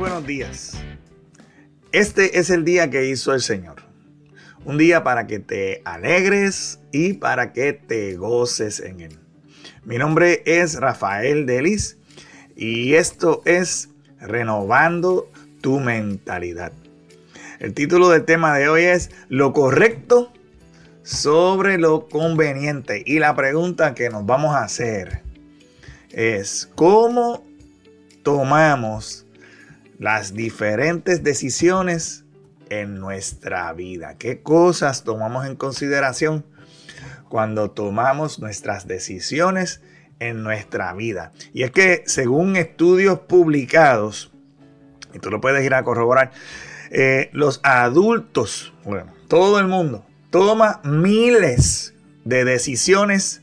buenos 0.00 0.26
días. 0.26 0.78
Este 1.92 2.38
es 2.38 2.48
el 2.48 2.64
día 2.64 2.88
que 2.88 3.10
hizo 3.10 3.34
el 3.34 3.42
Señor. 3.42 3.82
Un 4.64 4.78
día 4.78 5.04
para 5.04 5.26
que 5.26 5.40
te 5.40 5.82
alegres 5.84 6.80
y 6.90 7.12
para 7.12 7.52
que 7.52 7.74
te 7.74 8.16
goces 8.16 8.80
en 8.80 9.00
él. 9.00 9.18
Mi 9.84 9.98
nombre 9.98 10.42
es 10.46 10.80
Rafael 10.80 11.44
Delis 11.44 11.98
y 12.56 12.94
esto 12.94 13.42
es 13.44 13.90
Renovando 14.18 15.30
tu 15.60 15.80
mentalidad. 15.80 16.72
El 17.58 17.74
título 17.74 18.08
del 18.08 18.24
tema 18.24 18.56
de 18.56 18.70
hoy 18.70 18.84
es 18.84 19.10
Lo 19.28 19.52
correcto 19.52 20.32
sobre 21.02 21.76
lo 21.76 22.08
conveniente. 22.08 23.02
Y 23.04 23.18
la 23.18 23.36
pregunta 23.36 23.94
que 23.94 24.08
nos 24.08 24.24
vamos 24.24 24.54
a 24.54 24.64
hacer 24.64 25.20
es, 26.10 26.70
¿cómo 26.74 27.44
tomamos 28.22 29.26
las 30.00 30.32
diferentes 30.32 31.22
decisiones 31.22 32.24
en 32.70 32.98
nuestra 32.98 33.72
vida? 33.74 34.16
¿Qué 34.16 34.40
cosas 34.40 35.04
tomamos 35.04 35.46
en 35.46 35.56
consideración 35.56 36.44
cuando 37.28 37.70
tomamos 37.70 38.40
nuestras 38.40 38.88
decisiones 38.88 39.82
en 40.18 40.42
nuestra 40.42 40.94
vida? 40.94 41.32
Y 41.52 41.64
es 41.64 41.70
que 41.70 42.02
según 42.06 42.56
estudios 42.56 43.20
publicados, 43.20 44.32
y 45.12 45.18
tú 45.18 45.30
lo 45.30 45.42
puedes 45.42 45.64
ir 45.64 45.74
a 45.74 45.84
corroborar, 45.84 46.32
eh, 46.90 47.28
los 47.34 47.60
adultos, 47.62 48.72
bueno, 48.84 49.12
todo 49.28 49.60
el 49.60 49.68
mundo, 49.68 50.06
toma 50.30 50.80
miles 50.82 51.94
de 52.24 52.46
decisiones 52.46 53.42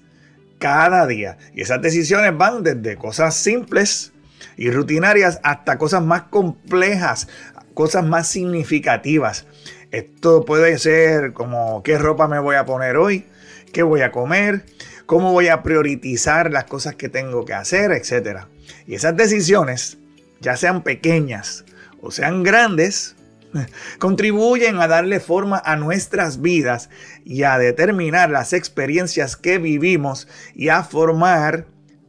cada 0.58 1.06
día. 1.06 1.38
Y 1.54 1.62
esas 1.62 1.84
decisiones 1.84 2.36
van 2.36 2.64
desde 2.64 2.98
cosas 2.98 3.36
simples 3.36 4.12
y 4.58 4.72
rutinarias 4.72 5.40
hasta 5.44 5.78
cosas 5.78 6.04
más 6.04 6.24
complejas, 6.24 7.28
cosas 7.74 8.06
más 8.06 8.28
significativas. 8.28 9.46
Esto 9.92 10.44
puede 10.46 10.78
ser 10.80 11.34
como 11.34 11.82
qué 11.84 11.98
ropa 11.98 12.28
me 12.28 12.40
voy 12.40 12.56
a 12.56 12.66
poner 12.66 12.98
hoy, 12.98 13.26
qué 13.72 13.84
voy 13.84 14.02
a 14.02 14.12
comer, 14.12 14.66
cómo 15.06 15.32
voy 15.32 15.48
a 15.48 15.64
priorizar 15.64 16.52
las 16.52 16.66
cosas 16.66 16.96
que 16.96 17.10
tengo 17.10 17.46
que 17.46 17.54
hacer, 17.54 17.92
etc. 17.92 18.46
Y 18.86 18.96
esas 18.96 19.16
decisiones, 19.16 19.98
ya 20.42 20.58
sean 20.58 20.84
pequeñas 20.84 21.66
o 22.02 22.12
sean 22.12 22.44
grandes, 22.44 23.16
contribuyen 24.00 24.80
a 24.80 24.88
darle 24.88 25.20
forma 25.20 25.62
a 25.64 25.76
nuestras 25.76 26.42
vidas 26.42 26.90
y 27.26 27.44
a 27.44 27.58
determinar 27.58 28.30
las 28.30 28.54
experiencias 28.54 29.36
que 29.36 29.58
vivimos 29.58 30.28
y 30.54 30.70
a 30.70 30.84
formar 30.84 31.66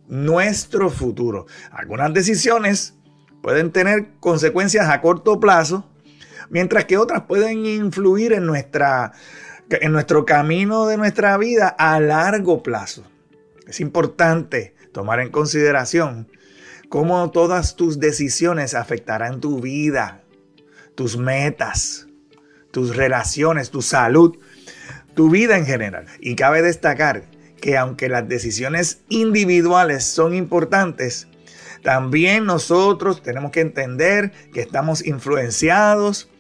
nuestro 0.09 0.91
futuro. 0.91 1.47
Algunas 1.71 2.13
decisiones 2.13 2.95
pueden 3.43 3.71
tener 3.71 4.09
consecuencias 4.21 4.89
a 4.89 5.01
corto 5.01 5.39
plazo, 5.39 5.89
mientras 6.51 6.87
que 6.87 6.99
otras 6.99 7.23
pueden 7.23 7.67
influir 7.67 8.33
en, 8.33 8.47
nuestra, 8.47 9.13
en 9.71 9.93
nuestro 9.93 10.25
camino 10.25 10.87
de 10.87 10.97
nuestra 10.97 11.37
vida 11.37 11.69
a 11.69 12.01
largo 12.01 12.63
plazo. 12.63 13.05
Es 13.67 13.81
importante 13.81 14.75
tomar 14.93 15.21
en 15.21 15.31
consideración 15.31 16.29
cómo 16.89 17.31
todas 17.31 17.77
tus 17.77 18.01
decisiones 18.01 18.75
afectarán 18.75 19.41
tu 19.41 19.61
vida, 19.61 20.23
tus 20.95 21.19
metas, 21.19 22.07
tus 22.71 22.97
relaciones, 22.97 23.71
tu 23.71 23.83
salud, 23.83 24.39
tu 25.15 25.31
vida 25.31 25.57
en 25.59 25.67
general. 25.67 26.07
Y 26.21 26.35
cabe 26.35 26.63
destacar 26.63 27.25
que 27.61 27.77
aunque 27.77 28.09
las 28.09 28.29
decisiones 28.29 29.01
individuales 29.09 30.05
son 30.05 30.35
importantes, 30.35 31.29
también 31.83 32.45
nosotros 32.45 33.23
tenemos 33.23 33.51
que 33.51 33.61
entender 33.61 34.33
que 34.53 34.61
estamos 34.61 35.07
influenciados 35.07 36.31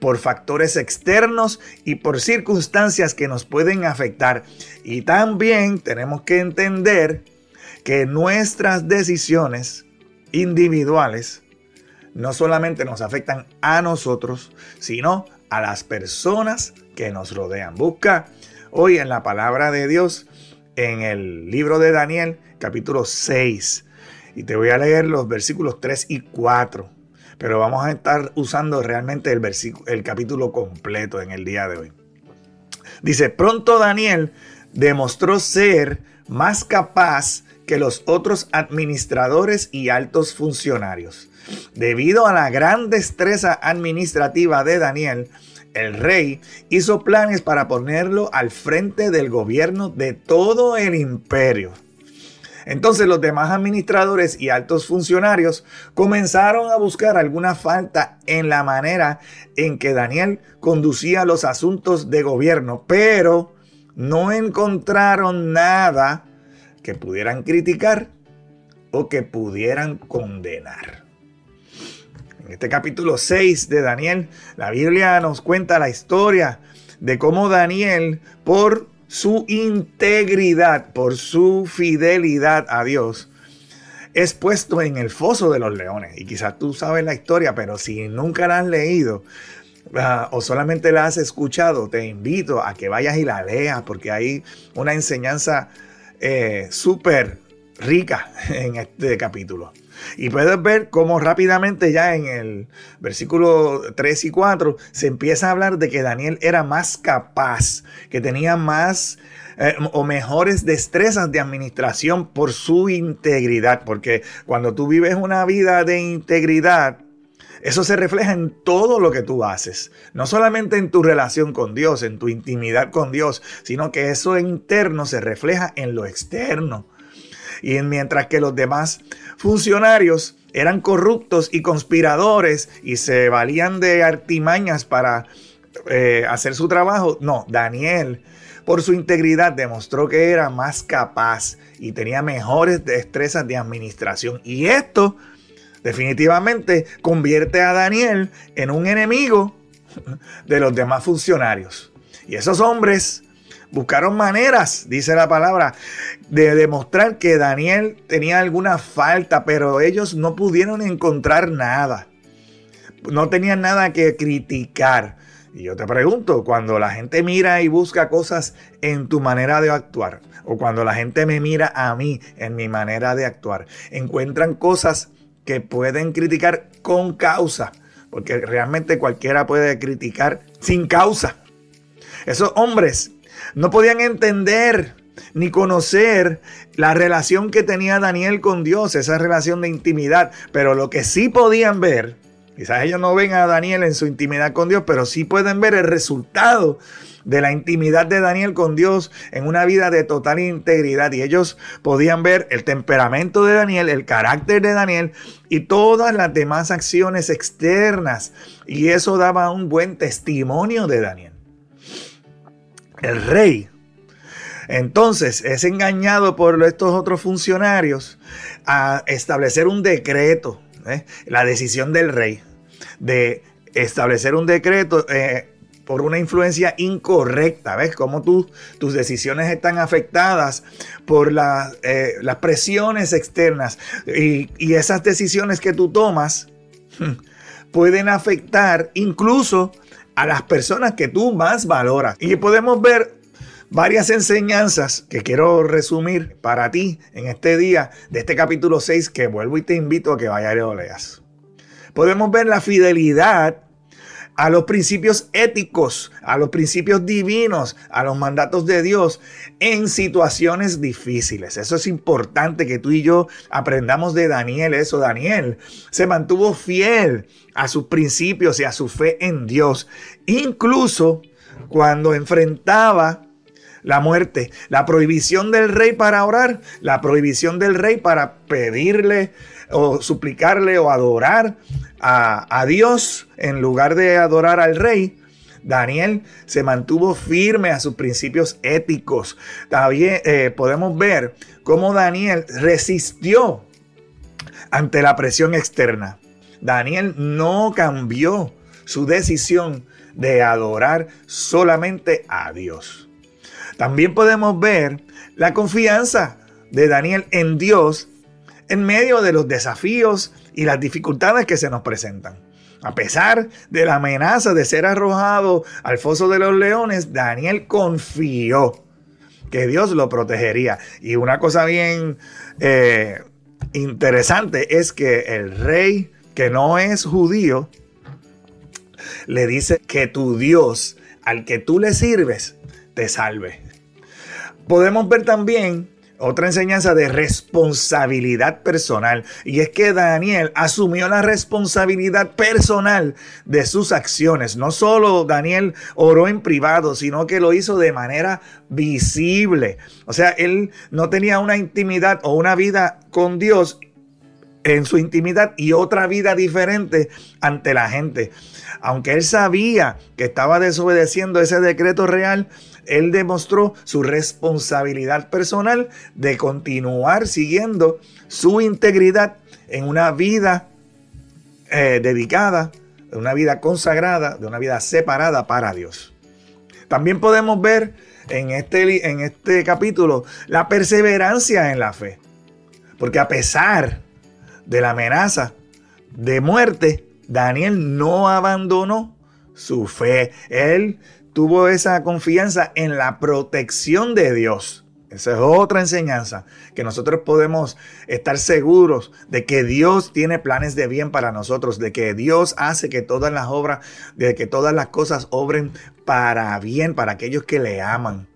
por 0.00 0.18
factores 0.18 0.76
externos 0.76 1.60
y 1.84 1.96
por 1.96 2.20
circunstancias 2.20 3.14
que 3.14 3.28
nos 3.28 3.44
pueden 3.44 3.84
afectar. 3.84 4.44
Y 4.84 5.02
también 5.02 5.80
tenemos 5.80 6.22
que 6.22 6.40
entender 6.40 7.24
que 7.84 8.06
nuestras 8.06 8.88
decisiones 8.88 9.86
individuales 10.32 11.42
no 12.14 12.32
solamente 12.32 12.84
nos 12.84 13.00
afectan 13.00 13.46
a 13.60 13.82
nosotros, 13.82 14.52
sino 14.78 15.26
a 15.50 15.60
las 15.60 15.84
personas 15.84 16.74
que 16.94 17.10
nos 17.10 17.34
rodean. 17.34 17.74
Busca 17.74 18.26
hoy 18.70 18.98
en 18.98 19.08
la 19.08 19.22
palabra 19.22 19.70
de 19.70 19.86
Dios, 19.86 20.26
en 20.76 21.02
el 21.02 21.50
libro 21.50 21.78
de 21.78 21.90
Daniel, 21.90 22.38
capítulo 22.58 23.04
6. 23.04 23.84
Y 24.36 24.44
te 24.44 24.56
voy 24.56 24.68
a 24.68 24.78
leer 24.78 25.06
los 25.06 25.26
versículos 25.26 25.80
3 25.80 26.06
y 26.08 26.20
4. 26.20 26.88
Pero 27.38 27.58
vamos 27.58 27.84
a 27.84 27.90
estar 27.90 28.32
usando 28.34 28.82
realmente 28.82 29.32
el, 29.32 29.42
el 29.86 30.02
capítulo 30.02 30.52
completo 30.52 31.20
en 31.20 31.32
el 31.32 31.44
día 31.44 31.68
de 31.68 31.78
hoy. 31.78 31.92
Dice, 33.02 33.30
pronto 33.30 33.78
Daniel 33.78 34.32
demostró 34.72 35.40
ser 35.40 36.02
más 36.28 36.64
capaz 36.64 37.44
que 37.66 37.78
los 37.78 38.02
otros 38.06 38.48
administradores 38.52 39.68
y 39.72 39.88
altos 39.88 40.34
funcionarios. 40.34 41.28
Debido 41.74 42.26
a 42.26 42.32
la 42.32 42.50
gran 42.50 42.90
destreza 42.90 43.58
administrativa 43.60 44.64
de 44.64 44.78
Daniel, 44.78 45.28
el 45.76 45.94
rey 45.94 46.40
hizo 46.68 47.04
planes 47.04 47.42
para 47.42 47.68
ponerlo 47.68 48.30
al 48.32 48.50
frente 48.50 49.10
del 49.10 49.30
gobierno 49.30 49.90
de 49.90 50.14
todo 50.14 50.76
el 50.76 50.94
imperio. 50.94 51.72
Entonces 52.64 53.06
los 53.06 53.20
demás 53.20 53.52
administradores 53.52 54.40
y 54.40 54.48
altos 54.48 54.86
funcionarios 54.86 55.64
comenzaron 55.94 56.72
a 56.72 56.76
buscar 56.76 57.16
alguna 57.16 57.54
falta 57.54 58.18
en 58.26 58.48
la 58.48 58.64
manera 58.64 59.20
en 59.54 59.78
que 59.78 59.92
Daniel 59.92 60.40
conducía 60.58 61.24
los 61.24 61.44
asuntos 61.44 62.10
de 62.10 62.22
gobierno, 62.22 62.84
pero 62.88 63.54
no 63.94 64.32
encontraron 64.32 65.52
nada 65.52 66.24
que 66.82 66.94
pudieran 66.94 67.44
criticar 67.44 68.08
o 68.90 69.08
que 69.08 69.22
pudieran 69.22 69.96
condenar. 69.96 71.05
En 72.46 72.52
este 72.52 72.68
capítulo 72.68 73.18
6 73.18 73.68
de 73.68 73.82
Daniel, 73.82 74.28
la 74.56 74.70
Biblia 74.70 75.18
nos 75.18 75.40
cuenta 75.40 75.80
la 75.80 75.88
historia 75.88 76.60
de 77.00 77.18
cómo 77.18 77.48
Daniel, 77.48 78.20
por 78.44 78.86
su 79.08 79.44
integridad, 79.48 80.92
por 80.92 81.16
su 81.16 81.66
fidelidad 81.66 82.64
a 82.68 82.84
Dios, 82.84 83.28
es 84.14 84.32
puesto 84.32 84.80
en 84.80 84.96
el 84.96 85.10
foso 85.10 85.50
de 85.50 85.58
los 85.58 85.76
leones. 85.76 86.16
Y 86.20 86.24
quizás 86.24 86.56
tú 86.56 86.72
sabes 86.72 87.02
la 87.02 87.14
historia, 87.14 87.56
pero 87.56 87.78
si 87.78 88.06
nunca 88.06 88.46
la 88.46 88.60
has 88.60 88.66
leído 88.66 89.24
ah, 89.96 90.28
o 90.30 90.40
solamente 90.40 90.92
la 90.92 91.06
has 91.06 91.16
escuchado, 91.16 91.88
te 91.88 92.06
invito 92.06 92.62
a 92.62 92.74
que 92.74 92.88
vayas 92.88 93.16
y 93.16 93.24
la 93.24 93.42
leas 93.42 93.82
porque 93.82 94.12
hay 94.12 94.44
una 94.76 94.92
enseñanza 94.92 95.70
eh, 96.20 96.68
súper 96.70 97.40
rica 97.78 98.32
en 98.48 98.76
este 98.76 99.16
capítulo. 99.16 99.72
Y 100.16 100.30
puedes 100.30 100.60
ver 100.62 100.90
cómo 100.90 101.18
rápidamente 101.20 101.92
ya 101.92 102.14
en 102.14 102.26
el 102.26 102.68
versículo 103.00 103.94
3 103.94 104.24
y 104.26 104.30
4 104.30 104.76
se 104.92 105.06
empieza 105.06 105.48
a 105.48 105.52
hablar 105.52 105.78
de 105.78 105.88
que 105.88 106.02
Daniel 106.02 106.38
era 106.42 106.64
más 106.64 106.98
capaz, 106.98 107.82
que 108.10 108.20
tenía 108.20 108.56
más 108.56 109.18
eh, 109.56 109.74
o 109.92 110.04
mejores 110.04 110.66
destrezas 110.66 111.32
de 111.32 111.40
administración 111.40 112.28
por 112.28 112.52
su 112.52 112.88
integridad. 112.88 113.84
Porque 113.84 114.22
cuando 114.44 114.74
tú 114.74 114.86
vives 114.86 115.14
una 115.14 115.44
vida 115.44 115.84
de 115.84 116.00
integridad, 116.00 116.98
eso 117.62 117.82
se 117.82 117.96
refleja 117.96 118.32
en 118.32 118.50
todo 118.50 119.00
lo 119.00 119.10
que 119.10 119.22
tú 119.22 119.42
haces, 119.42 119.90
no 120.12 120.26
solamente 120.26 120.76
en 120.76 120.90
tu 120.90 121.02
relación 121.02 121.52
con 121.52 121.74
Dios, 121.74 122.02
en 122.02 122.18
tu 122.18 122.28
intimidad 122.28 122.90
con 122.90 123.10
Dios, 123.10 123.42
sino 123.62 123.90
que 123.90 124.10
eso 124.10 124.38
interno 124.38 125.06
se 125.06 125.20
refleja 125.20 125.72
en 125.74 125.94
lo 125.94 126.04
externo. 126.06 126.86
Y 127.62 127.80
mientras 127.82 128.26
que 128.26 128.40
los 128.40 128.54
demás 128.54 129.00
funcionarios 129.36 130.36
eran 130.52 130.80
corruptos 130.80 131.48
y 131.52 131.62
conspiradores 131.62 132.68
y 132.82 132.96
se 132.96 133.28
valían 133.28 133.80
de 133.80 134.02
artimañas 134.02 134.84
para 134.84 135.26
eh, 135.90 136.24
hacer 136.28 136.54
su 136.54 136.68
trabajo, 136.68 137.18
no, 137.20 137.44
Daniel 137.48 138.22
por 138.66 138.82
su 138.82 138.92
integridad 138.92 139.52
demostró 139.52 140.08
que 140.08 140.30
era 140.30 140.50
más 140.50 140.82
capaz 140.82 141.56
y 141.78 141.92
tenía 141.92 142.20
mejores 142.20 142.84
destrezas 142.84 143.46
de 143.46 143.56
administración. 143.56 144.42
Y 144.44 144.66
esto 144.66 145.16
definitivamente 145.84 146.84
convierte 147.00 147.62
a 147.62 147.72
Daniel 147.72 148.30
en 148.56 148.72
un 148.72 148.88
enemigo 148.88 149.56
de 150.46 150.60
los 150.60 150.74
demás 150.74 151.04
funcionarios. 151.04 151.92
Y 152.26 152.34
esos 152.34 152.60
hombres 152.60 153.22
buscaron 153.70 154.16
maneras, 154.16 154.86
dice 154.88 155.14
la 155.14 155.28
palabra, 155.28 155.74
de 156.28 156.54
demostrar 156.54 157.18
que 157.18 157.38
Daniel 157.38 157.96
tenía 158.06 158.40
alguna 158.40 158.78
falta, 158.78 159.44
pero 159.44 159.80
ellos 159.80 160.14
no 160.14 160.36
pudieron 160.36 160.82
encontrar 160.82 161.50
nada. 161.50 162.08
No 163.10 163.28
tenían 163.28 163.60
nada 163.60 163.92
que 163.92 164.16
criticar. 164.16 165.16
Y 165.54 165.62
yo 165.64 165.76
te 165.76 165.86
pregunto, 165.86 166.44
cuando 166.44 166.78
la 166.78 166.90
gente 166.90 167.22
mira 167.22 167.62
y 167.62 167.68
busca 167.68 168.08
cosas 168.08 168.54
en 168.82 169.08
tu 169.08 169.20
manera 169.20 169.60
de 169.60 169.70
actuar, 169.70 170.20
o 170.44 170.58
cuando 170.58 170.84
la 170.84 170.94
gente 170.94 171.24
me 171.24 171.40
mira 171.40 171.72
a 171.74 171.94
mí 171.96 172.20
en 172.36 172.56
mi 172.56 172.68
manera 172.68 173.14
de 173.14 173.24
actuar, 173.24 173.66
encuentran 173.90 174.54
cosas 174.54 175.10
que 175.46 175.60
pueden 175.60 176.12
criticar 176.12 176.68
con 176.82 177.16
causa, 177.16 177.72
porque 178.10 178.38
realmente 178.38 178.98
cualquiera 178.98 179.46
puede 179.46 179.78
criticar 179.78 180.40
sin 180.60 180.86
causa. 180.88 181.36
Esos 182.26 182.52
hombres 182.56 183.12
no 183.54 183.70
podían 183.70 184.00
entender 184.00 184.94
ni 185.34 185.50
conocer 185.50 186.40
la 186.74 186.94
relación 186.94 187.50
que 187.50 187.62
tenía 187.62 187.98
Daniel 187.98 188.40
con 188.40 188.64
Dios, 188.64 188.94
esa 188.94 189.18
relación 189.18 189.60
de 189.60 189.68
intimidad, 189.68 190.30
pero 190.52 190.74
lo 190.74 190.90
que 190.90 191.04
sí 191.04 191.28
podían 191.28 191.80
ver, 191.80 192.16
quizás 192.56 192.84
ellos 192.84 193.00
no 193.00 193.14
ven 193.14 193.32
a 193.32 193.46
Daniel 193.46 193.82
en 193.82 193.94
su 193.94 194.06
intimidad 194.06 194.52
con 194.52 194.68
Dios, 194.68 194.84
pero 194.86 195.06
sí 195.06 195.24
pueden 195.24 195.60
ver 195.60 195.74
el 195.74 195.84
resultado 195.84 196.78
de 197.26 197.40
la 197.40 197.50
intimidad 197.52 198.06
de 198.06 198.20
Daniel 198.20 198.54
con 198.54 198.76
Dios 198.76 199.10
en 199.32 199.46
una 199.46 199.64
vida 199.64 199.90
de 199.90 200.04
total 200.04 200.38
integridad. 200.38 201.12
Y 201.12 201.22
ellos 201.22 201.58
podían 201.82 202.22
ver 202.22 202.46
el 202.50 202.62
temperamento 202.62 203.44
de 203.44 203.54
Daniel, 203.54 203.88
el 203.88 204.06
carácter 204.06 204.62
de 204.62 204.72
Daniel 204.72 205.12
y 205.48 205.60
todas 205.60 206.14
las 206.14 206.32
demás 206.32 206.70
acciones 206.70 207.28
externas. 207.28 208.32
Y 208.64 208.88
eso 208.88 209.18
daba 209.18 209.50
un 209.50 209.68
buen 209.68 209.96
testimonio 209.96 210.86
de 210.86 211.00
Daniel. 211.00 211.35
El 213.02 213.22
rey 213.22 213.68
entonces 214.68 215.44
es 215.44 215.64
engañado 215.64 216.36
por 216.36 216.62
estos 216.64 216.92
otros 216.92 217.20
funcionarios 217.20 218.18
a 218.66 219.04
establecer 219.06 219.68
un 219.68 219.82
decreto, 219.82 220.60
¿eh? 220.86 221.04
la 221.26 221.44
decisión 221.44 221.92
del 221.92 222.12
rey 222.12 222.42
de 222.98 223.42
establecer 223.74 224.34
un 224.34 224.46
decreto 224.46 225.06
eh, 225.08 225.48
por 225.84 226.02
una 226.02 226.18
influencia 226.18 226.74
incorrecta. 226.78 227.76
¿Ves 227.76 227.94
cómo 227.94 228.22
tus 228.22 228.92
decisiones 228.92 229.50
están 229.52 229.78
afectadas 229.78 230.64
por 231.04 231.32
eh, 231.82 232.14
las 232.22 232.36
presiones 232.36 233.12
externas? 233.12 233.78
Y, 234.06 234.50
y, 234.58 234.74
esas 234.74 235.04
decisiones 235.04 235.60
que 235.60 235.72
tú 235.72 235.90
tomas 235.92 236.48
pueden 237.72 238.08
afectar 238.08 238.90
incluso 238.94 239.70
a 240.16 240.26
las 240.26 240.42
personas 240.42 240.94
que 240.94 241.08
tú 241.08 241.32
más 241.32 241.66
valoras. 241.66 242.16
Y 242.18 242.36
podemos 242.36 242.80
ver 242.82 243.14
varias 243.70 244.10
enseñanzas 244.10 245.02
que 245.08 245.22
quiero 245.22 245.62
resumir 245.62 246.36
para 246.40 246.70
ti 246.70 246.98
en 247.12 247.26
este 247.26 247.56
día 247.56 247.90
de 248.10 248.20
este 248.20 248.34
capítulo 248.34 248.80
6 248.80 249.10
que 249.10 249.26
vuelvo 249.26 249.58
y 249.58 249.62
te 249.62 249.74
invito 249.74 250.12
a 250.12 250.18
que 250.18 250.28
vayas 250.28 250.54
y 250.54 250.56
lo 250.56 250.74
leas. 250.74 251.22
Podemos 251.94 252.30
ver 252.30 252.46
la 252.46 252.60
fidelidad 252.60 253.65
a 254.36 254.50
los 254.50 254.64
principios 254.64 255.28
éticos, 255.32 256.12
a 256.22 256.36
los 256.36 256.50
principios 256.50 257.06
divinos, 257.06 257.76
a 257.90 258.04
los 258.04 258.16
mandatos 258.16 258.66
de 258.66 258.82
Dios 258.82 259.20
en 259.60 259.88
situaciones 259.88 260.80
difíciles. 260.80 261.56
Eso 261.56 261.76
es 261.76 261.86
importante 261.86 262.66
que 262.66 262.78
tú 262.78 262.90
y 262.90 263.02
yo 263.02 263.28
aprendamos 263.50 264.14
de 264.14 264.28
Daniel 264.28 264.74
eso. 264.74 264.98
Daniel 264.98 265.58
se 265.90 266.06
mantuvo 266.06 266.54
fiel 266.54 267.26
a 267.54 267.68
sus 267.68 267.84
principios 267.86 268.60
y 268.60 268.64
a 268.64 268.72
su 268.72 268.88
fe 268.88 269.24
en 269.24 269.46
Dios, 269.46 269.88
incluso 270.26 271.22
cuando 271.68 272.14
enfrentaba 272.14 273.22
la 273.82 274.00
muerte, 274.00 274.50
la 274.68 274.84
prohibición 274.84 275.52
del 275.52 275.68
rey 275.68 275.92
para 275.92 276.24
orar, 276.24 276.60
la 276.80 277.00
prohibición 277.00 277.60
del 277.60 277.76
rey 277.76 277.98
para 277.98 278.38
pedirle 278.48 279.32
o 279.70 280.02
suplicarle 280.02 280.78
o 280.78 280.90
adorar 280.90 281.56
a, 282.00 282.64
Dios 282.66 283.28
en 283.36 283.60
lugar 283.60 283.94
de 283.94 284.16
adorar 284.16 284.60
al 284.60 284.76
rey. 284.76 285.18
Daniel 285.62 286.22
se 286.46 286.62
mantuvo 286.62 287.14
firme 287.14 287.70
a 287.70 287.80
sus 287.80 287.94
principios 287.94 288.58
éticos. 288.62 289.36
También 289.68 290.20
eh, 290.24 290.52
podemos 290.56 290.96
ver 290.96 291.34
cómo 291.64 291.92
Daniel 291.92 292.44
resistió 292.48 293.64
ante 294.70 295.02
la 295.02 295.16
presión 295.16 295.54
externa. 295.54 296.18
Daniel 296.60 297.14
no 297.16 297.72
cambió 297.74 298.52
su 298.84 299.06
decisión 299.06 299.84
de 300.14 300.42
adorar 300.42 301.08
solamente 301.26 302.24
a 302.28 302.52
Dios. 302.52 303.08
También 303.76 304.14
podemos 304.14 304.58
ver 304.58 305.02
la 305.34 305.52
confianza 305.52 306.38
de 306.70 306.88
Daniel 306.88 307.26
en 307.30 307.58
Dios 307.58 308.08
en 308.68 308.84
medio 308.84 309.22
de 309.22 309.32
los 309.32 309.48
desafíos 309.48 310.32
y 310.54 310.64
las 310.64 310.80
dificultades 310.80 311.46
que 311.46 311.56
se 311.56 311.70
nos 311.70 311.82
presentan. 311.82 312.38
A 312.82 312.94
pesar 312.94 313.48
de 313.70 313.84
la 313.84 313.96
amenaza 313.96 314.54
de 314.54 314.64
ser 314.64 314.86
arrojado 314.86 315.64
al 315.82 315.98
foso 315.98 316.28
de 316.28 316.38
los 316.38 316.54
leones, 316.54 317.12
Daniel 317.12 317.66
confió 317.66 318.84
que 319.50 319.66
Dios 319.66 319.92
lo 319.92 320.08
protegería. 320.08 320.78
Y 321.00 321.16
una 321.16 321.38
cosa 321.38 321.64
bien 321.64 322.18
eh, 322.60 323.22
interesante 323.72 324.78
es 324.78 324.92
que 324.92 325.20
el 325.36 325.56
rey, 325.56 326.12
que 326.34 326.50
no 326.50 326.78
es 326.78 327.04
judío, 327.04 327.70
le 329.26 329.46
dice 329.46 329.80
que 329.86 330.06
tu 330.06 330.36
Dios, 330.36 330.96
al 331.22 331.44
que 331.44 331.58
tú 331.58 331.78
le 331.78 331.94
sirves, 331.94 332.56
te 332.94 333.08
salve 333.08 333.66
podemos 334.66 335.08
ver 335.08 335.24
también 335.24 335.88
otra 336.18 336.46
enseñanza 336.46 336.94
de 336.94 337.08
responsabilidad 337.08 338.62
personal. 338.62 339.24
Y 339.44 339.60
es 339.60 339.70
que 339.70 339.92
Daniel 339.92 340.52
asumió 340.54 341.08
la 341.08 341.22
responsabilidad 341.22 342.32
personal 342.32 343.14
de 343.44 343.66
sus 343.66 343.92
acciones. 343.92 344.56
No 344.56 344.70
solo 344.70 345.24
Daniel 345.24 345.74
oró 345.94 346.28
en 346.28 346.40
privado, 346.40 346.94
sino 346.94 347.26
que 347.26 347.40
lo 347.40 347.52
hizo 347.52 347.78
de 347.78 347.92
manera 347.92 348.40
visible. 348.68 349.78
O 350.06 350.12
sea, 350.12 350.30
él 350.30 350.70
no 350.90 351.10
tenía 351.10 351.38
una 351.38 351.56
intimidad 351.56 352.20
o 352.22 352.34
una 352.34 352.54
vida 352.54 353.00
con 353.10 353.38
Dios 353.38 353.78
en 354.66 354.84
su 354.84 354.98
intimidad 354.98 355.54
y 355.56 355.72
otra 355.72 356.08
vida 356.08 356.34
diferente 356.34 357.08
ante 357.40 357.72
la 357.72 357.88
gente. 357.88 358.32
Aunque 358.80 359.12
él 359.12 359.22
sabía 359.22 359.96
que 360.16 360.24
estaba 360.24 360.58
desobedeciendo 360.58 361.40
ese 361.40 361.60
decreto 361.60 362.08
real, 362.08 362.48
él 362.84 363.12
demostró 363.12 363.74
su 363.84 364.02
responsabilidad 364.02 365.30
personal 365.30 365.88
de 366.16 366.36
continuar 366.36 367.28
siguiendo 367.28 368.00
su 368.26 368.60
integridad 368.60 369.36
en 369.68 369.84
una 369.84 370.10
vida 370.10 370.66
eh, 371.70 372.00
dedicada, 372.02 372.72
de 373.08 373.18
una 373.18 373.34
vida 373.34 373.60
consagrada, 373.60 374.36
de 374.36 374.48
una 374.48 374.58
vida 374.58 374.80
separada 374.80 375.46
para 375.46 375.74
Dios. 375.74 376.12
También 376.88 377.20
podemos 377.20 377.60
ver 377.60 377.94
en 378.30 378.50
este, 378.50 379.08
en 379.08 379.20
este 379.20 379.62
capítulo 379.62 380.24
la 380.48 380.66
perseverancia 380.66 381.70
en 381.70 381.78
la 381.78 381.92
fe. 381.92 382.18
Porque 382.98 383.20
a 383.20 383.28
pesar 383.28 384.05
de 384.66 384.80
la 384.80 384.90
amenaza 384.90 385.54
de 386.14 386.40
muerte, 386.40 387.06
Daniel 387.28 387.96
no 387.96 388.28
abandonó 388.28 389.16
su 389.54 389.86
fe. 389.86 390.32
Él 390.48 390.98
tuvo 391.32 391.68
esa 391.68 392.02
confianza 392.02 392.72
en 392.74 392.96
la 392.96 393.18
protección 393.18 394.14
de 394.14 394.34
Dios. 394.34 394.84
Esa 395.08 395.32
es 395.32 395.38
otra 395.38 395.80
enseñanza, 395.80 396.46
que 396.74 396.82
nosotros 396.82 397.20
podemos 397.24 397.76
estar 398.08 398.38
seguros 398.38 399.12
de 399.28 399.44
que 399.44 399.62
Dios 399.62 400.12
tiene 400.12 400.38
planes 400.38 400.74
de 400.74 400.88
bien 400.88 401.10
para 401.10 401.30
nosotros, 401.30 401.78
de 401.78 401.92
que 401.92 402.12
Dios 402.12 402.54
hace 402.58 402.88
que 402.88 403.02
todas 403.02 403.32
las 403.32 403.46
obras, 403.46 403.86
de 404.16 404.34
que 404.34 404.46
todas 404.46 404.74
las 404.74 404.88
cosas 404.88 405.28
obren 405.30 405.72
para 406.04 406.58
bien, 406.58 406.94
para 406.94 407.12
aquellos 407.12 407.44
que 407.44 407.60
le 407.60 407.80
aman, 407.80 408.28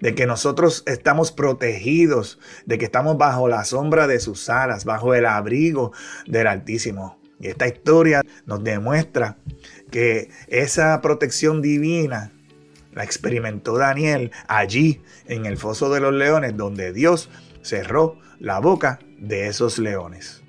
de 0.00 0.14
que 0.14 0.26
nosotros 0.26 0.82
estamos 0.86 1.32
protegidos, 1.32 2.38
de 2.66 2.78
que 2.78 2.84
estamos 2.84 3.18
bajo 3.18 3.48
la 3.48 3.64
sombra 3.64 4.06
de 4.06 4.20
sus 4.20 4.48
alas, 4.48 4.84
bajo 4.84 5.14
el 5.14 5.26
abrigo 5.26 5.92
del 6.26 6.46
Altísimo. 6.46 7.18
Y 7.40 7.48
esta 7.48 7.68
historia 7.68 8.22
nos 8.46 8.64
demuestra 8.64 9.36
que 9.90 10.30
esa 10.48 11.00
protección 11.00 11.62
divina 11.62 12.32
la 12.92 13.04
experimentó 13.04 13.78
Daniel 13.78 14.32
allí 14.48 15.02
en 15.26 15.46
el 15.46 15.56
foso 15.56 15.88
de 15.90 16.00
los 16.00 16.12
leones, 16.12 16.56
donde 16.56 16.92
Dios 16.92 17.30
cerró 17.62 18.18
la 18.40 18.58
boca 18.58 18.98
de 19.18 19.46
esos 19.46 19.78
leones. 19.78 20.42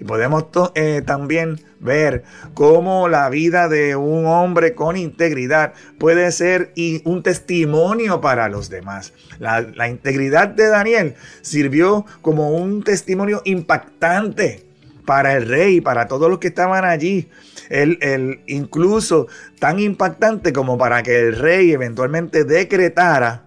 Y 0.00 0.04
podemos 0.04 0.46
eh, 0.74 1.02
también 1.04 1.60
ver 1.78 2.24
cómo 2.54 3.08
la 3.08 3.28
vida 3.28 3.68
de 3.68 3.96
un 3.96 4.24
hombre 4.24 4.74
con 4.74 4.96
integridad 4.96 5.74
puede 5.98 6.32
ser 6.32 6.72
un 7.04 7.22
testimonio 7.22 8.22
para 8.22 8.48
los 8.48 8.70
demás. 8.70 9.12
La, 9.38 9.88
integridad 9.88 10.48
de 10.48 10.68
Daniel 10.68 11.14
sirvió 11.42 12.06
como 12.22 12.50
un 12.50 12.82
testimonio 12.82 13.42
impactante 13.44 14.66
para 15.04 15.36
el 15.36 15.46
rey, 15.46 15.82
para 15.82 16.08
todos 16.08 16.30
los 16.30 16.38
que 16.38 16.48
estaban 16.48 16.86
allí. 16.86 17.28
El, 17.68 18.40
incluso 18.46 19.28
tan 19.58 19.80
impactante 19.80 20.52
como 20.52 20.78
para 20.78 21.02
que 21.02 21.20
el 21.20 21.36
rey 21.36 21.72
eventualmente 21.72 22.44
decretara 22.44 23.44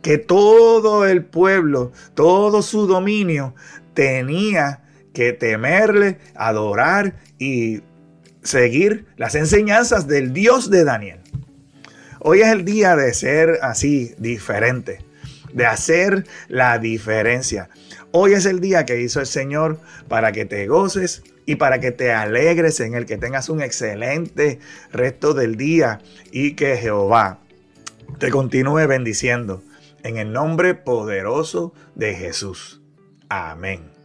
que 0.00 0.16
todo 0.16 1.06
el 1.06 1.24
pueblo, 1.24 1.92
todo 2.14 2.62
su 2.62 2.86
dominio 2.86 3.54
tenía 3.92 4.87
que 5.18 5.32
temerle, 5.32 6.18
adorar 6.36 7.16
y 7.40 7.80
seguir 8.44 9.06
las 9.16 9.34
enseñanzas 9.34 10.06
del 10.06 10.32
Dios 10.32 10.70
de 10.70 10.84
Daniel. 10.84 11.18
Hoy 12.20 12.42
es 12.42 12.46
el 12.46 12.64
día 12.64 12.94
de 12.94 13.12
ser 13.12 13.58
así, 13.62 14.14
diferente. 14.18 15.00
de 15.52 15.66
hacer 15.66 16.24
la 16.46 16.78
diferencia. 16.78 17.68
Hoy 18.12 18.34
es 18.34 18.46
el 18.46 18.60
día 18.60 18.86
que 18.86 19.00
hizo 19.00 19.18
el 19.18 19.26
Señor 19.26 19.80
para 20.06 20.30
que 20.30 20.44
te 20.44 20.68
goces 20.68 21.24
y 21.46 21.56
para 21.56 21.80
que 21.80 21.90
te 21.90 22.12
alegres 22.12 22.78
en 22.78 22.94
el 22.94 23.04
que 23.04 23.16
tengas 23.16 23.48
un 23.48 23.60
excelente 23.60 24.60
resto 24.92 25.34
del 25.34 25.56
día 25.56 26.00
y 26.30 26.52
que 26.54 26.76
Jehová 26.76 27.40
te 28.20 28.30
continúe 28.30 28.86
bendiciendo 28.86 29.64
en 30.04 30.16
el 30.18 30.32
nombre 30.32 30.74
poderoso 30.74 31.72
de 31.96 32.14
Jesús. 32.14 32.82
Amén. 33.28 33.97